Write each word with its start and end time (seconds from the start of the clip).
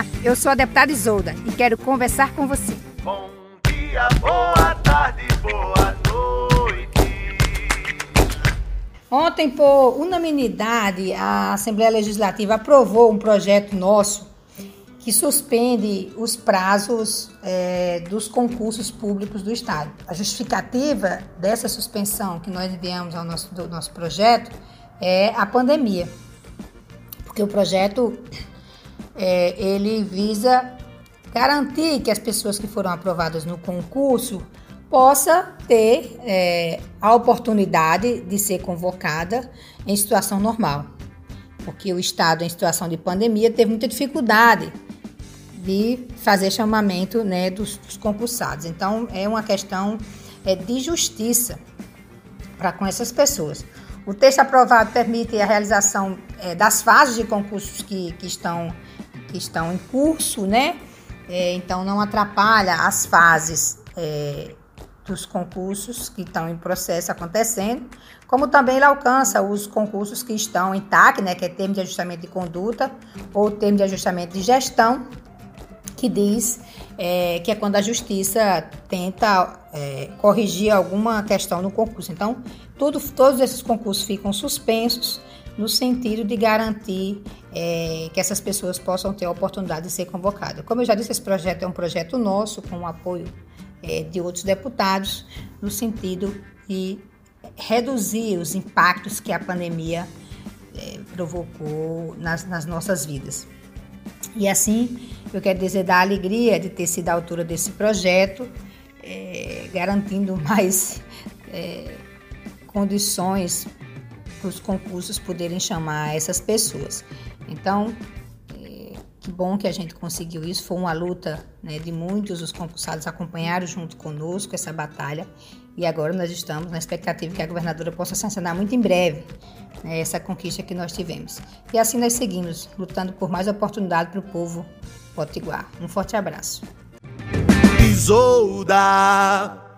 Olá, 0.00 0.06
eu 0.24 0.34
sou 0.34 0.50
a 0.50 0.54
deputada 0.54 0.90
Isolda 0.90 1.34
e 1.46 1.52
quero 1.52 1.76
conversar 1.76 2.32
com 2.34 2.46
você. 2.46 2.74
Bom 3.02 3.28
dia, 3.66 4.08
boa 4.18 4.74
tarde, 4.76 5.26
boa 5.42 5.94
noite. 6.08 6.88
Ontem, 9.10 9.50
por 9.50 10.00
unanimidade, 10.00 11.12
a 11.12 11.52
Assembleia 11.52 11.90
Legislativa 11.90 12.54
aprovou 12.54 13.12
um 13.12 13.18
projeto 13.18 13.76
nosso 13.76 14.26
que 15.00 15.12
suspende 15.12 16.10
os 16.16 16.34
prazos 16.34 17.30
é, 17.42 18.00
dos 18.08 18.26
concursos 18.26 18.90
públicos 18.90 19.42
do 19.42 19.52
Estado. 19.52 19.90
A 20.06 20.14
justificativa 20.14 21.18
dessa 21.38 21.68
suspensão 21.68 22.40
que 22.40 22.50
nós 22.50 22.72
enviamos 22.72 23.14
ao 23.14 23.24
nosso, 23.24 23.54
do 23.54 23.68
nosso 23.68 23.90
projeto 23.90 24.50
é 24.98 25.34
a 25.36 25.44
pandemia, 25.44 26.08
porque 27.26 27.42
o 27.42 27.46
projeto 27.46 28.18
é, 29.16 29.54
ele 29.60 30.02
visa 30.04 30.76
garantir 31.32 32.00
que 32.00 32.10
as 32.10 32.18
pessoas 32.18 32.58
que 32.58 32.66
foram 32.66 32.90
aprovadas 32.90 33.44
no 33.44 33.58
concurso 33.58 34.42
possa 34.88 35.54
ter 35.68 36.18
é, 36.24 36.80
a 37.00 37.14
oportunidade 37.14 38.22
de 38.22 38.38
ser 38.38 38.60
convocada 38.60 39.50
em 39.86 39.94
situação 39.96 40.40
normal, 40.40 40.86
porque 41.64 41.92
o 41.92 41.98
Estado 41.98 42.42
em 42.42 42.48
situação 42.48 42.88
de 42.88 42.96
pandemia 42.96 43.50
teve 43.50 43.70
muita 43.70 43.86
dificuldade 43.86 44.72
de 45.62 46.08
fazer 46.16 46.50
chamamento 46.50 47.22
né, 47.22 47.50
dos, 47.50 47.76
dos 47.76 47.96
concursados. 47.96 48.64
Então 48.64 49.06
é 49.12 49.28
uma 49.28 49.42
questão 49.42 49.96
é, 50.44 50.56
de 50.56 50.80
justiça 50.80 51.58
para 52.58 52.72
com 52.72 52.84
essas 52.84 53.12
pessoas. 53.12 53.64
O 54.06 54.14
texto 54.14 54.40
aprovado 54.40 54.90
permite 54.92 55.40
a 55.40 55.46
realização 55.46 56.18
é, 56.40 56.54
das 56.54 56.82
fases 56.82 57.14
de 57.14 57.24
concursos 57.24 57.82
que, 57.82 58.12
que 58.12 58.26
estão 58.26 58.74
que 59.30 59.38
estão 59.38 59.72
em 59.72 59.78
curso, 59.78 60.46
né? 60.46 60.76
É, 61.28 61.52
então 61.54 61.84
não 61.84 62.00
atrapalha 62.00 62.74
as 62.74 63.06
fases 63.06 63.78
é, 63.96 64.54
dos 65.06 65.24
concursos 65.24 66.08
que 66.08 66.22
estão 66.22 66.48
em 66.48 66.56
processo 66.56 67.12
acontecendo, 67.12 67.84
como 68.26 68.48
também 68.48 68.76
ele 68.76 68.84
alcança 68.84 69.42
os 69.42 69.66
concursos 69.66 70.22
que 70.22 70.32
estão 70.32 70.74
em 70.74 70.80
TAC, 70.80 71.20
né, 71.22 71.34
que 71.34 71.44
é 71.44 71.48
termo 71.48 71.74
de 71.74 71.80
ajustamento 71.80 72.22
de 72.22 72.28
conduta, 72.28 72.90
ou 73.34 73.50
termo 73.50 73.76
de 73.76 73.82
ajustamento 73.82 74.34
de 74.34 74.42
gestão, 74.42 75.06
que 75.96 76.08
diz 76.08 76.60
é, 76.96 77.40
que 77.40 77.50
é 77.50 77.54
quando 77.54 77.76
a 77.76 77.82
justiça 77.82 78.64
tenta 78.88 79.58
é, 79.72 80.10
corrigir 80.18 80.70
alguma 80.70 81.22
questão 81.22 81.60
no 81.60 81.70
concurso. 81.70 82.10
Então, 82.10 82.36
tudo, 82.78 83.00
todos 83.00 83.40
esses 83.40 83.62
concursos 83.62 84.04
ficam 84.04 84.32
suspensos 84.32 85.20
no 85.60 85.68
sentido 85.68 86.24
de 86.24 86.36
garantir 86.36 87.22
é, 87.54 88.08
que 88.14 88.18
essas 88.18 88.40
pessoas 88.40 88.78
possam 88.78 89.12
ter 89.12 89.26
a 89.26 89.30
oportunidade 89.30 89.86
de 89.86 89.92
ser 89.92 90.06
convocadas. 90.06 90.64
Como 90.64 90.80
eu 90.80 90.86
já 90.86 90.94
disse, 90.94 91.12
esse 91.12 91.20
projeto 91.20 91.62
é 91.62 91.66
um 91.66 91.72
projeto 91.72 92.16
nosso, 92.16 92.62
com 92.62 92.78
o 92.78 92.86
apoio 92.86 93.26
é, 93.82 94.02
de 94.02 94.22
outros 94.22 94.42
deputados, 94.42 95.26
no 95.60 95.70
sentido 95.70 96.34
de 96.66 96.98
reduzir 97.56 98.38
os 98.38 98.54
impactos 98.54 99.20
que 99.20 99.32
a 99.32 99.38
pandemia 99.38 100.08
é, 100.74 100.98
provocou 101.14 102.16
nas, 102.16 102.46
nas 102.46 102.64
nossas 102.64 103.04
vidas. 103.04 103.46
E 104.34 104.48
assim, 104.48 105.10
eu 105.30 105.42
quero 105.42 105.58
dizer 105.58 105.84
da 105.84 106.00
alegria 106.00 106.58
de 106.58 106.70
ter 106.70 106.86
sido 106.86 107.10
a 107.10 107.12
autora 107.12 107.44
desse 107.44 107.72
projeto, 107.72 108.48
é, 109.02 109.68
garantindo 109.74 110.38
mais 110.40 111.02
é, 111.52 111.96
condições 112.66 113.66
para 114.40 114.48
os 114.48 114.58
concursos 114.58 115.18
poderem 115.18 115.60
chamar 115.60 116.16
essas 116.16 116.40
pessoas. 116.40 117.04
Então, 117.48 117.94
é, 118.54 118.94
que 119.20 119.30
bom 119.30 119.58
que 119.58 119.68
a 119.68 119.72
gente 119.72 119.94
conseguiu 119.94 120.42
isso. 120.42 120.64
Foi 120.64 120.76
uma 120.76 120.92
luta 120.92 121.44
né, 121.62 121.78
de 121.78 121.92
muitos, 121.92 122.42
os 122.42 122.52
concursados 122.52 123.06
acompanharam 123.06 123.66
junto 123.66 123.96
conosco 123.96 124.54
essa 124.54 124.72
batalha 124.72 125.26
e 125.76 125.86
agora 125.86 126.12
nós 126.12 126.30
estamos 126.30 126.70
na 126.70 126.78
expectativa 126.78 127.34
que 127.34 127.42
a 127.42 127.46
governadora 127.46 127.92
possa 127.92 128.14
sancionar 128.14 128.54
muito 128.54 128.74
em 128.74 128.80
breve 128.80 129.24
né, 129.84 130.00
essa 130.00 130.18
conquista 130.18 130.62
que 130.62 130.74
nós 130.74 130.92
tivemos. 130.92 131.40
E 131.72 131.78
assim 131.78 131.98
nós 131.98 132.12
seguimos, 132.14 132.68
lutando 132.78 133.12
por 133.12 133.30
mais 133.30 133.48
oportunidade 133.48 134.10
para 134.10 134.20
o 134.20 134.22
povo 134.22 134.66
potiguar. 135.14 135.70
Um 135.80 135.88
forte 135.88 136.16
abraço. 136.16 136.62
Isolda. 137.90 139.69